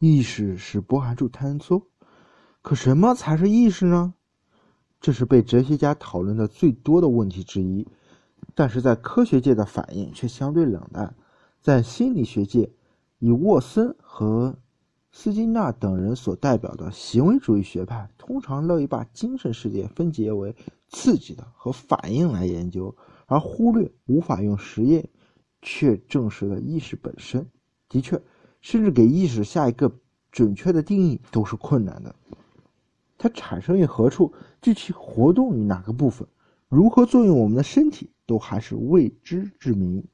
[0.00, 1.86] 意识是波函数坍缩。
[2.62, 4.14] 可什么才是意识呢？
[4.98, 7.86] 这是被哲学家讨论的最多的问题之一。
[8.54, 11.14] 但是在科学界的反应却相对冷淡。
[11.60, 12.72] 在心理学界，
[13.18, 14.58] 以沃森和
[15.12, 20.56] 斯金纳等人所代表的行为主义学派，通常乐意把精神世界分解为
[20.88, 22.96] 刺激的和反应来研究，
[23.26, 25.06] 而忽略无法用实验
[25.60, 27.46] 却证实的意识本身。
[27.90, 28.22] 的确，
[28.60, 29.92] 甚至给意识下一个
[30.30, 32.14] 准确的定义都是困难的。
[33.18, 34.32] 它产生于何处，
[34.62, 36.26] 具体活动于哪个部分，
[36.68, 38.10] 如何作用我们的身体？
[38.26, 40.04] 都还是未知之谜。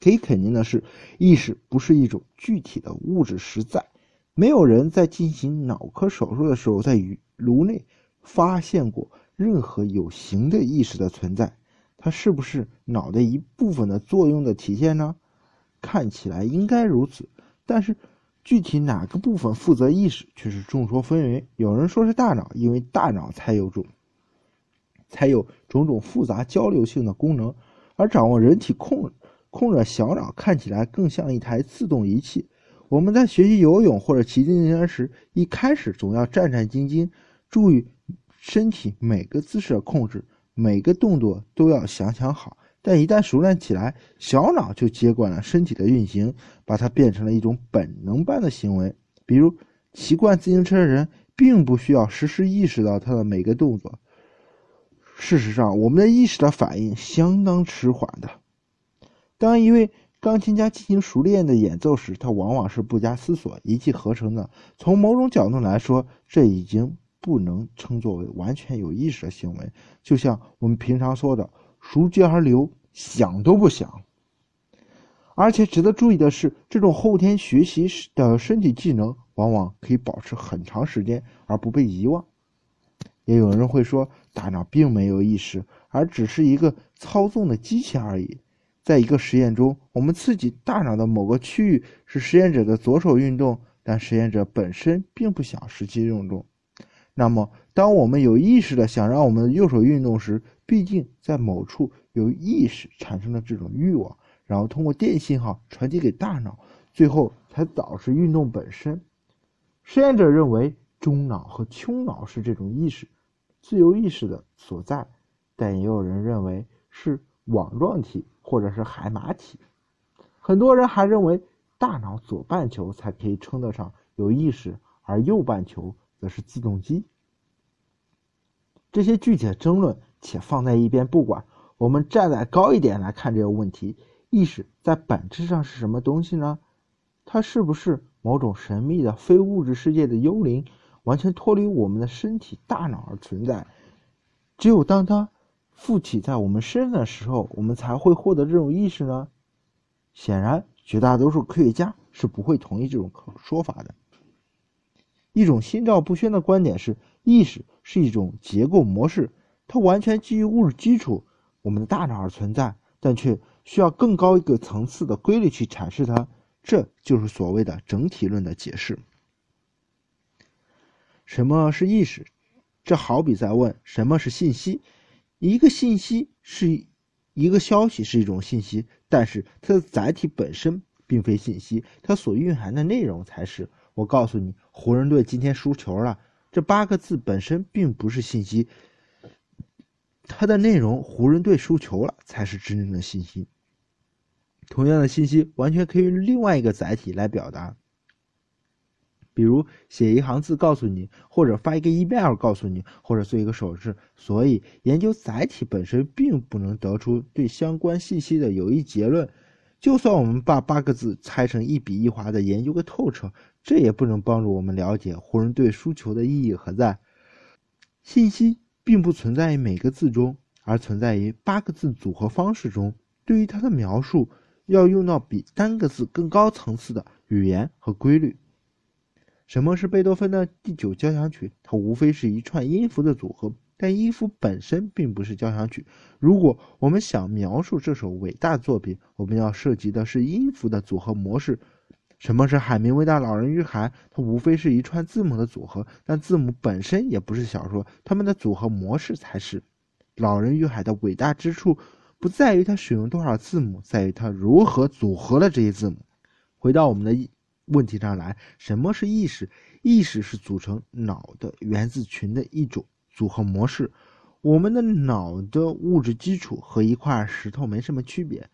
[0.00, 0.82] 可以肯定的是，
[1.16, 3.86] 意识不是一种具体的物质实在。
[4.34, 7.00] 没有人在进行脑科手术的时候，在
[7.36, 7.84] 颅内
[8.20, 11.56] 发现过任何有形的意识的存在。
[11.96, 15.16] 它是不是脑的一部分的作用的体现呢？
[15.80, 17.28] 看起来应该如此。
[17.66, 17.94] 但是，
[18.42, 21.44] 具体哪个部分负责意识，却是众说纷纭。
[21.56, 23.84] 有人说是大脑，因为大脑才有种。
[25.08, 27.54] 才有种种复杂交流性的功能，
[27.94, 29.08] 而掌握人体控
[29.50, 32.48] 控制小脑看起来更像一台自动仪器。
[32.88, 37.08] 我们在学习游泳或者骑自行车时，一开始总要战战兢兢，
[37.48, 37.86] 注意
[38.36, 42.56] 身体每个姿势的控制，每个动作都要想想好。
[42.86, 46.32] 但一旦熟练起来，小脑就接管了身体的运行，
[46.64, 48.94] 把它变成了一种本能般的行为。
[49.26, 49.52] 比如，
[49.92, 53.98] 骑惯自行车的人，并不需要时时意识到他的每个动作。
[55.18, 58.30] 事实上，我们的意识的反应相当迟缓的。
[59.36, 64.48] 当一位钢琴家进行熟练的演奏时，他往往是不加思索、一气呵成的。
[64.78, 69.72] 从某种角度来说，这已经不能称作为完全有意识的行为。
[70.04, 71.50] 就像我们平常说的
[71.90, 74.02] “熟觉而流”，想都不想。
[75.34, 82.24] 而且值得注意的是，这种后天学习的身体技能往往可以保持很长时间而不被遗忘。
[83.24, 88.38] 也有人会说，大脑并没有意识，而只是一个操纵的机器而已。
[88.82, 96.46] 在一个实验中，我们刺激大脑的某个区域，使实验者的左手运动，但实验者本身并不想实际运动。
[97.18, 106.58] 那么，当我们有意识的想让我们的右手运动时，毕竟在某处有意识产生了这种欲望，然后通过电信号传递给大脑，
[106.92, 109.00] 最后才导致运动本身。
[109.82, 113.08] 实验者认为，中脑和丘脑是这种意识。
[113.62, 115.06] 自由意识的所在，
[115.56, 119.58] 但也有人认为是网状体或者是海马体。
[120.38, 121.42] 很多人还认为
[121.78, 127.06] 大脑左半球才可以称得上有意识，而右半球则是自动机。
[128.92, 131.44] 这些具体的争论且放在一边不管，
[131.76, 133.96] 我们站在高一点来看这个问题：
[134.30, 136.58] 意识在本质上是什么东西呢？
[137.24, 140.64] 它是不是某种神秘的非物质世界的幽灵？
[141.02, 143.66] 完全脱离我们的身体、大脑而存在。
[144.58, 145.28] 只有当它
[145.70, 149.28] 附体在我们身上的时候，我们才会获得这种意识呢？
[150.14, 153.94] 显然，绝大多数科学家是不会同意这种说法的。
[155.36, 159.30] 一种心照不宣的观点是，意识是一种结构模式，
[159.68, 161.26] 它完全基于物质基础——
[161.60, 166.26] 我们的大脑而存在，但却需要更高一个层次的规律去阐释它。
[166.62, 168.98] 这就是所谓的整体论的解释。
[171.26, 172.24] 什么是意识？
[172.82, 174.80] 这好比在问什么是信息。
[175.38, 176.86] 一个信息是
[177.34, 183.68] 一个消息，是一种信息，但是它的载体本身并非信息，它所蕴含的内容才是。
[183.96, 186.18] 我告诉你，湖人队今天输球了，
[186.52, 188.68] 这八个字本身并不是信息，
[190.24, 193.48] 它的内容“湖人队输球了”才是真正的信息。
[194.68, 197.74] 同样的信息，完全可以用另外一个载体来表达。
[199.32, 203.96] 比如写一行字告诉你，或者发一个 email 告诉你，或者做一个手势。
[204.14, 209.26] 所以，研究载体本身并不能得出对相关信息的有益结论。
[209.80, 213.30] 就算我们把八个字拆成一笔一划的研究个透彻，
[213.66, 217.00] 这也不能帮助我们了解湖人队输球的意义何在。
[218.04, 222.94] 信息并不存在于每个字中，而存在于八个字组合方式中。
[223.24, 224.30] 对于它的描述，
[224.66, 228.36] 要用到比单个字更高层次的语言和规律。
[229.48, 231.50] 什么是贝多芬的第九交响曲？
[231.64, 235.84] 它无非是一串音符的组合，但音符本身并不是交响曲。
[236.20, 241.58] 如果我们想描述这首伟大作品，我们要涉及的是音符的组合模式。
[242.18, 243.88] 什么是海明威的《老人与海》？
[244.10, 249.60] 它无非是一串字母的组合，但字母本身也不是小说，它们的组合模式才是。
[250.16, 251.76] 《老人与海》的伟大之处
[252.18, 255.98] 不在于它使用多少字母，在于它如何组合了这些字母。
[256.56, 257.30] 回到我们的
[257.66, 259.50] 问题上来，什么是意识？
[259.82, 263.92] 意识是组成脑的原子群的一种组合模式。
[264.40, 268.48] 我们的脑的物质基础和一块石头没什么区别，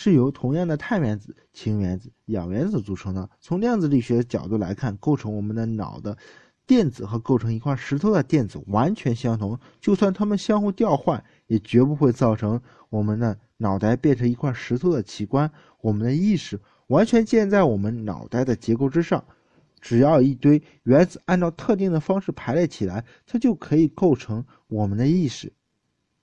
[0.00, 3.28] 是由同样的碳原子、氢原子、氧原子组成的。
[3.40, 6.16] 从量子力学角度来看，构成我们的脑的
[6.68, 9.58] 电子和构成一块石头的电子完全相同。
[9.80, 15.50] 就算它们相互调换，也绝不会造成我们的脑袋变成一块石头的器官。
[15.80, 19.24] 我们的意识完全建在我们脑袋的结构之上。
[19.80, 25.52] 只要一堆原子按照特定的方式排列起来，它就可以构成我们的意识。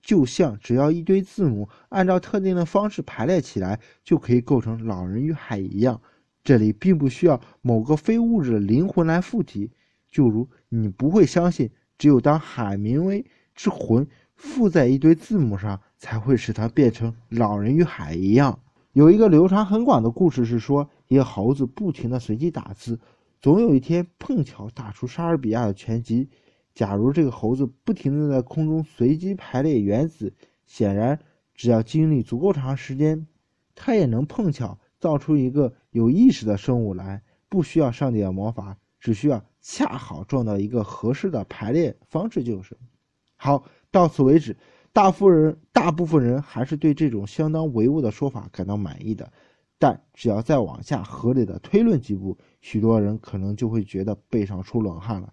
[0.06, 6.00] 就像只要一堆字母按照特定的方式排列起来，就可以构成《老人与海》一样。
[6.44, 9.68] 这里并不需要某个非物质的灵魂来附体，
[10.08, 11.68] 就如你不会相信，
[11.98, 13.26] 只有当海明威
[13.56, 14.06] 之魂
[14.36, 18.60] 附在一堆字母上，才会使它变成《老人与海》一样。
[18.92, 23.00] 有一个流传很广的故事是说，一个猴子不停地随机打字。
[23.40, 26.28] 总有一天碰巧打出莎士比亚的全集。
[26.76, 30.34] 假如这个猴子不停地在空中随机排列原子，
[30.66, 31.18] 显然
[31.54, 33.26] 只要经历足够长时间，
[33.74, 37.22] 它也能碰巧造出一个有意识的生物来。
[37.48, 42.76] 不需要上帝的魔法，只需要恰好撞到一个合适的排列方式就是。
[43.36, 44.54] 好，到此为止。
[44.92, 49.32] 大夫人大部分人还是对这种相当唯物的说法感到满意的。
[49.78, 55.32] 但只要再往下合理的推论几步，许多人可能就会觉得背上出冷汗了。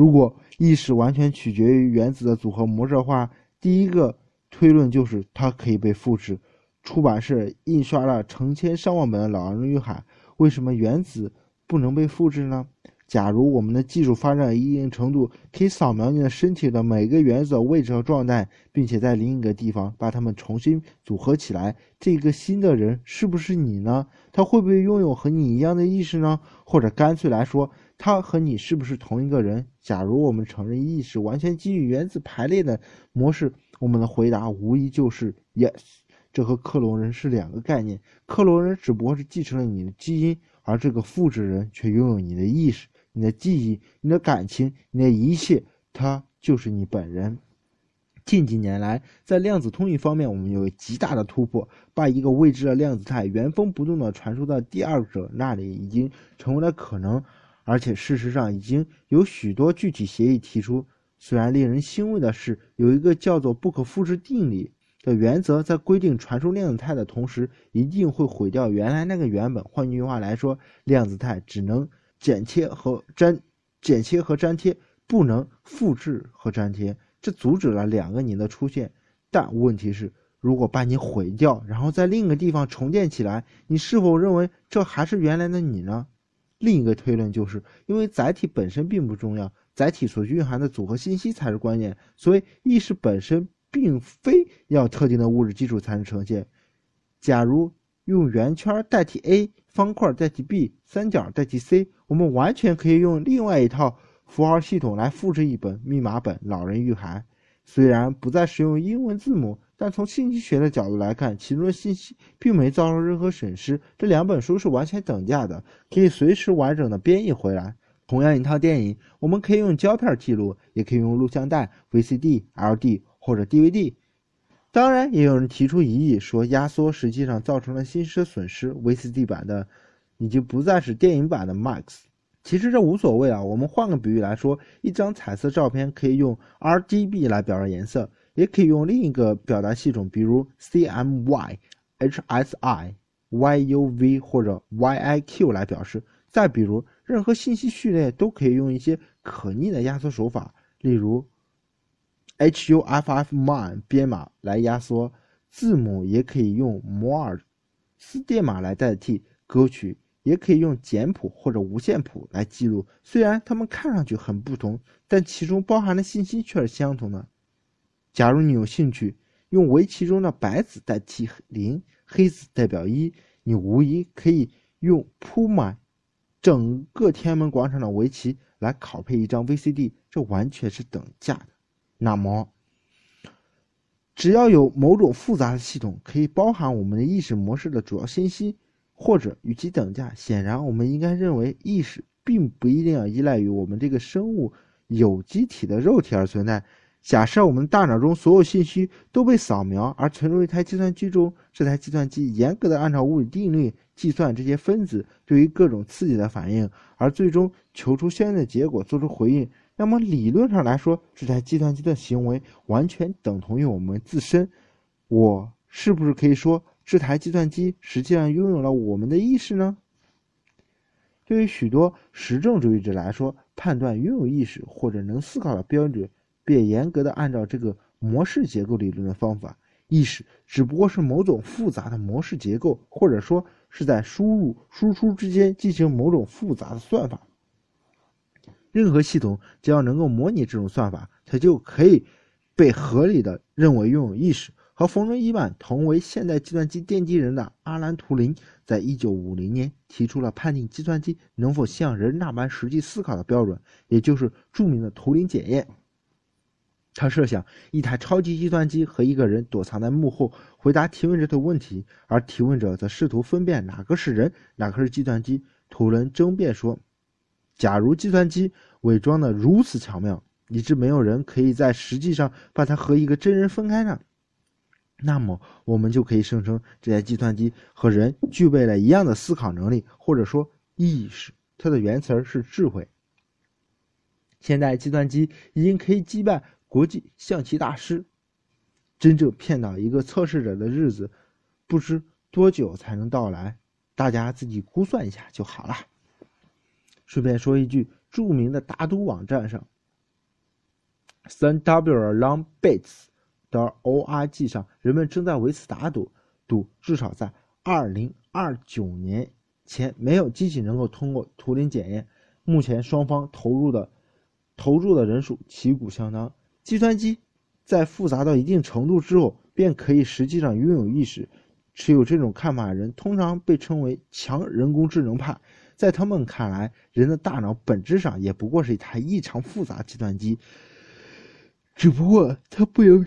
[0.00, 3.30] 如果意识完全取决于原子的组合模式的话，
[3.60, 4.16] 第一个
[4.48, 6.38] 推论就是它可以被复制。
[6.82, 9.92] 出版社印刷了成千上万本的《老人与海》，
[10.38, 11.30] 为什么原子
[11.66, 12.66] 不能被复制呢？
[13.10, 24.06] 假如我们的技术发展一定程度，可以扫描你的身体的每个原子的位置和状态，并且在另一个地方把它们重新组合起来，这个新的人是不是你呢？
[24.30, 26.38] 他会不会拥有和你一样的意识呢？
[26.64, 27.68] 或者干脆来说，
[27.98, 29.66] 他和你是不是同一个人？
[29.82, 32.80] 假如我们承认意识完全基于原子排列的
[33.10, 35.72] 模式，我们的回答无疑就是 yes。
[36.32, 42.86] 这和克隆人是两个概念，克隆人只不过是继承了你的基因，而这个复制人却拥有你的意识。
[43.12, 47.38] 你的记忆、你的感情、你的一切，它就是你本人。
[48.24, 57.24] 近几年来，在量子通信方面，我们有极大的突破，把一个未知的量子态原封不动地传输到第二者那里，已经成为了可能。
[57.64, 60.86] 而且，事实上，已经有许多具体协议提出。
[61.18, 64.72] 虽然令人欣慰的是，有一个叫做不可复制定理
[65.02, 69.64] 的原则，在规定传输量子态的同时，一定会毁掉原来那个原本。
[69.64, 71.88] 换句话来说，量子态只能。
[72.20, 73.40] 剪切和粘，
[73.80, 74.76] 剪切和粘贴
[75.06, 78.92] 不能复制和粘贴，这阻止了两个你的出现。
[79.30, 86.06] 但问题是，如果把你毁掉，然后在另一个地方重建起来，你是否认为这还是原来的你呢？
[86.58, 96.46] 另一个推论就是，因为载体本身并不重要，载体所蕴含的组合信息才是关键，所以意识本身并非要特定的物质基础才能呈现。
[97.18, 97.72] 假如
[98.04, 99.50] 用圆圈代替 A。
[99.70, 103.96] 方块代替 B，三角代替 C，我们完全可以用另外一套
[104.26, 107.18] 符号系统来复制一本密码本《老人与海》。
[107.64, 113.80] 虽然不再使用英文字母，但从信息学的角度来看，其中的信息并没造成任何损失。
[113.96, 117.76] 这两本书是完全等价的，可以随时完整的编译回来。
[118.08, 123.94] 同样一套电影，我们可以用胶片记录，也可以用录像带、VCD、LD 或者 DVD。
[124.72, 128.72] 当然，也有人提出疑义，说压缩实际上造成了信息的损失。
[128.72, 129.66] VCD 版的
[130.18, 132.02] 已经不再是电影版的 Max。
[132.44, 133.42] 其实这无所谓啊。
[133.42, 141.56] 我们换个比喻来说，一张彩色照片可以用 RGB 来表达颜色，也可以用另一个表达系统，比如 CMY、
[141.98, 142.94] HSI、
[143.32, 146.00] YUV 或者 YIQ 来表示。
[146.28, 151.26] 再比如，任何信息序列都可以用一些可逆的压缩手法，例如。
[152.40, 155.12] HUFFMAN 编码来压缩
[155.50, 157.38] 字母，也可以用摩尔
[157.98, 162.86] 斯电码来代替歌曲，也可以用简谱或者无线谱来记录。
[163.02, 167.28] 虽然它们看上去很不同，但其中包含的信息却是相同的。
[168.14, 169.18] 假如你有兴趣
[169.50, 175.78] 用围棋中的白子代替零，黑子代表一，你无疑可以用铺满
[176.40, 181.46] 整个天安门广场的围棋来拷贝一张 VCD，这完全是等价的。
[182.02, 182.48] 那么，
[184.14, 188.56] 只要有某种复杂的系统可以包含我们的意识模式的主要信息，
[188.94, 194.50] 或者与其等价，显然我们应该认为意识并不一定要依赖于我们这个生物
[194.86, 196.64] 有机体的肉体而存在。
[197.02, 209.50] 假设我们大脑中所有信息都被扫描而存入一台计算机中，这台计算机严格的按照物理定律计算这些分子对于各种刺激的反应，而最终求出相应的结果，做出回应。
[209.80, 214.46] 那么理论上来说，这台计算机的行为完全等同于我们自身。
[215.08, 219.78] 我是不是可以说，这台计算机实际上拥有了我们的意识呢？
[221.24, 226.06] 对于许多实证主义者来说，判断拥有意识或者能思考的标准，
[226.44, 229.56] 便严格的按照这个模式结构理论的方法。
[229.88, 237.22] 意识只不过是某种复杂的模式结构，或者说是在输入输出之间进行某种复杂的算法。
[238.72, 242.06] 任何系统只要能够模拟这种算法，它就可以
[242.54, 244.52] 被合理的认为拥有意识。
[244.72, 248.34] 和冯诺依曼同为现代计算机奠基人的阿兰·图灵，
[248.64, 255.68] 在一九五零年提出了判定计算机能否像人那般实际思考的标准，也就是著名的图灵检验。
[256.94, 265.44] 他设想一台超级计算机和一个人躲藏在幕后，回答提问者的问题，而提问者则试图分辨哪个是人，哪个是计算机。
[265.68, 266.78] 图灵争辩说。
[267.60, 274.00] 假如计算机伪装的如此巧妙，以致没有人可以在实际上把它和一个真人分开呢？
[275.02, 281.34] 那么我们就可以声称这台计算机和人具备了一样的思考能力，或者说意识。
[281.58, 282.88] 它的原词是智慧。
[284.40, 288.06] 现在计算机已经可以击败国际象棋大师。
[288.98, 291.10] 真正骗倒一个测试者的日子，
[291.66, 293.58] 不知多久才能到来，
[293.94, 295.74] 大家自己估算一下就好了。
[297.10, 299.66] 顺便说一句，著名的打赌网站上
[301.26, 303.06] 三 w long bits
[303.50, 306.12] 的 org 上，人们正在为此打赌，
[306.46, 307.32] 赌至少在
[307.64, 309.28] 二零二九年
[309.64, 312.06] 前没有机器能够通过图灵检验。
[312.44, 313.90] 目前双方投入的
[314.56, 316.32] 投入的人数旗鼓相当。
[316.62, 317.18] 计算机
[317.64, 321.28] 在复杂到一定程度之后，便可以实际上拥有意识。
[321.74, 325.40] 持有这种看法的人通常被称为强人工智能派。
[325.80, 330.38] 在他们看来，人的大脑本质上也不过是一台异常复杂计算机，
[331.74, 333.02] 只不过它不由，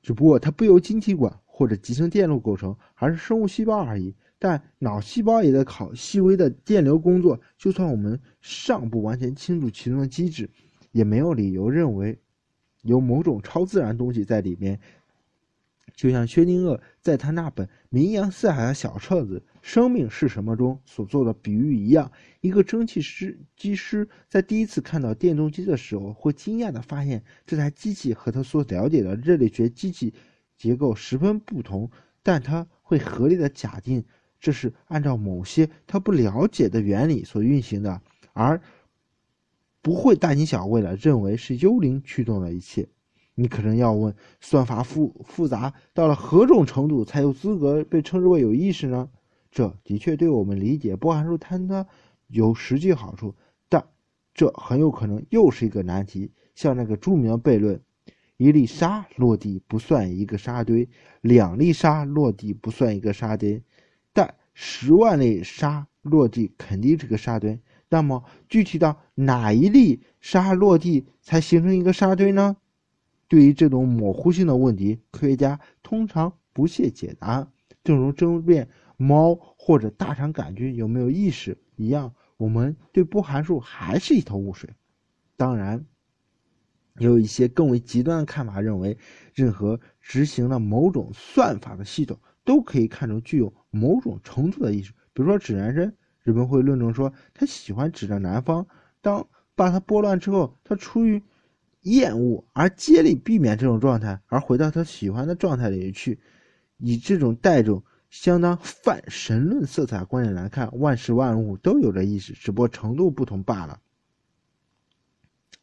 [0.00, 4.14] 只不过它不由晶体管或者集成电路构成，而是生物细胞而已。
[4.38, 10.48] 但脑细胞也在靠细微的电流工作，就算我们尚不完全清楚其中的机制，
[10.92, 12.18] 也没有理由认为
[12.80, 14.80] 有某种超自然东西在里面。
[15.94, 22.10] 就像薛定谔在他那本名扬四海的小册子《生命是什么》中所做的比喻一样，
[22.40, 30.12] 一个蒸汽师机师在第一次看到电动机的时候，会惊讶地发现这台机器和他所了解的热力学机器
[30.56, 31.90] 结构十分不同，
[32.22, 34.04] 但他会合理的假定
[34.40, 38.60] 这是按照某些他不了解的原理所运行的，而
[39.80, 42.88] 不会大惊小怪地认为是幽灵驱动了一切。
[43.34, 49.08] 你可能要问：算法复复杂到了何种程度才有资格被称之为有意识呢？
[49.50, 51.86] 这的确对我们理解波函数坍塌
[52.26, 53.34] 有实际好处，
[53.68, 53.84] 但
[54.34, 56.32] 这很有可能又是一个难题。
[56.54, 57.80] 像那个著名的悖论：
[58.36, 60.88] 一粒沙落地不算一个沙堆，
[61.20, 63.62] 两粒沙落地不算一个沙堆，
[64.12, 67.60] 但十万粒沙落地肯定是个沙堆。
[67.88, 72.56] 那么具体到哪一粒沙落地才形成一个沙堆呢？
[73.28, 77.46] 对于这种模糊性的问题，科学家通常不屑解答。
[77.82, 84.70] 正如争辩猫或者大肠杆菌有没有意识一样，我们对波函数还是一头雾水。
[85.36, 85.84] 当然，
[86.98, 88.96] 也有一些更为极端的看法，认为
[89.34, 94.92] 任何执行了某种算法的系统都可以看成具有某种程度的意识。
[95.12, 98.66] 比如说指南针，人们会论证说，他喜欢指着南方，
[99.00, 101.22] 当把它拨乱之后，他出于
[101.84, 106.18] 厌恶而竭力避免这种状态，而回到他喜欢的状态里去。
[106.78, 113.80] 以这种带着相当泛神论色彩观点来看，万事万物都有着意识，只不过程度不同罢了。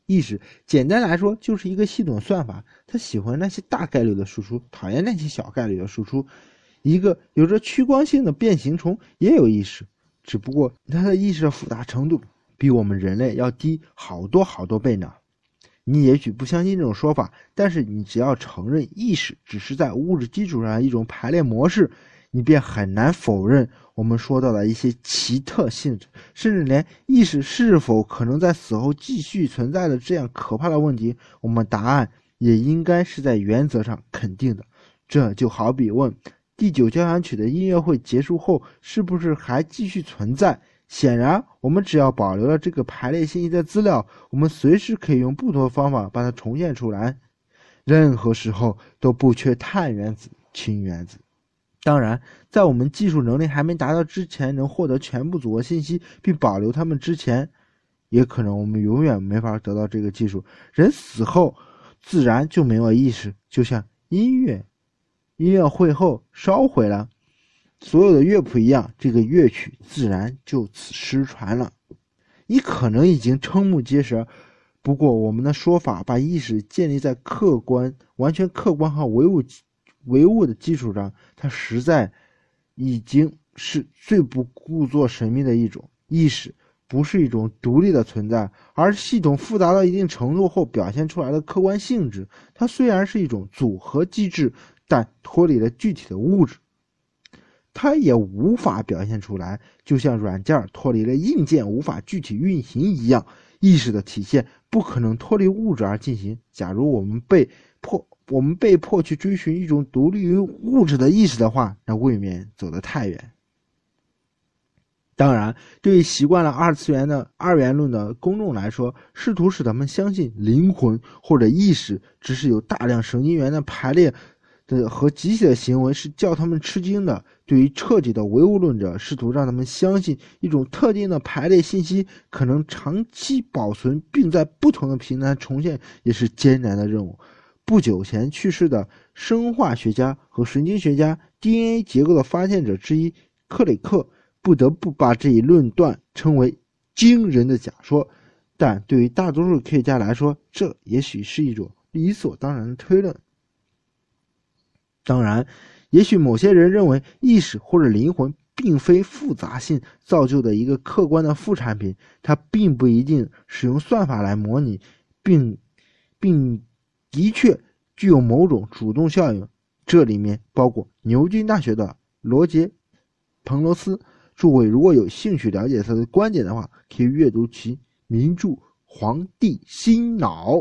[0.06, 6.26] 意识简单来说就是一个系统算法，他喜欢那些大概率的输出，讨厌那些小概率的输出。
[6.82, 9.86] 一个有着趋光性的变形虫也有意识，
[10.24, 12.22] 只不过它的意识的复杂程度
[12.58, 15.14] 比我们人类要低好多好多倍呢。
[15.92, 21.92] 你也许不相信这种说法，但是你只要承认意识只是在物质基础上一种排列模式，
[22.30, 34.64] 你便很难否认我们说到的一些奇特性质，甚至连意识是否可能在死后继续存在的这样可怕的问题，我们答案也应该是在原则上肯定的。
[35.10, 36.16] 这就好比问
[36.56, 40.58] 第九交响曲的音乐会结束后是不是还继续存在。
[40.92, 47.18] 显然，我们只要保留了这个排列信息的资料，我们随时可以用不同的方法把它重现出来。
[47.86, 51.18] 任何时候都不缺碳原子、氢原子。
[51.82, 57.50] 当然，在我们技术能力还没达到之前，能获得全部组合信息并保留它们之前，
[58.10, 60.44] 也可能我们永远没法得到这个技术。
[60.74, 61.56] 人死后
[62.02, 64.66] 自然就没有意识，就像音乐，
[65.38, 67.08] 音乐会后烧毁了
[67.82, 71.74] 所有的乐谱一样，这个乐曲自然就此失传了。
[72.46, 74.28] 你可能已经瞠目结舌，
[74.82, 79.44] 不过我们的说法把意识建立在客观、完全客观和唯物。
[80.06, 82.12] 唯物的基础上，它实在
[82.74, 86.56] 已经是最不故作神秘的一种意识，
[86.88, 92.28] 不是一种独立的存在，而系统复杂到一定程度后表现出来的客观性质。
[92.56, 94.52] 它虽然是一种组合机制，
[94.88, 96.56] 但脱离了具体的物质，
[97.74, 103.26] 它也无法表现出来，就像软件脱离了硬件无法具体运行一样。
[103.60, 106.38] 意识的体现不可能脱离物质而进行。
[106.52, 107.50] 假如我们被
[107.80, 108.08] 迫。
[108.30, 113.32] 我们被迫去追寻一种独立于物质的意识的话，那未免走得太远。
[115.18, 124.14] 当然，对于习惯了二次元的二元论的公众来说，试图使他们相信灵魂或者意识只是有大量神经元的排列
[124.68, 127.24] 的和集体的行为，是叫他们吃惊的。
[127.46, 137.20] 对于彻底的唯物论者，试图让他们相信一种特定的排列信息可能长期保存并在不同的平台重现，也是艰难的任务。
[137.66, 143.14] 不久前去世的生化学家和神经学家、DNA 结构的发现者之一
[143.48, 144.08] 克雷克，
[144.42, 146.58] 不得不把这一论断称为
[146.96, 148.08] 惊人的假说。
[148.58, 153.16] 但对于大多数科学家来说，这也许是一种理所当然的推论。
[155.04, 155.46] 当然，
[155.90, 164.80] 也许某些人认为意识或者灵魂并非复杂性造就的一个客观的副产品，它并不一定使用算法来模拟，
[165.22, 165.58] 并
[166.20, 166.62] 并。
[167.14, 167.60] 的确
[167.98, 169.46] 具有某种主动效应，
[169.86, 172.66] 这里面包括牛津大学的罗杰·
[173.44, 174.00] 彭罗斯。
[174.34, 177.78] 诸位如果有兴趣了解他的观点的话，可以阅读其
[178.08, 178.48] 名著
[178.86, 180.54] 《皇帝心脑》。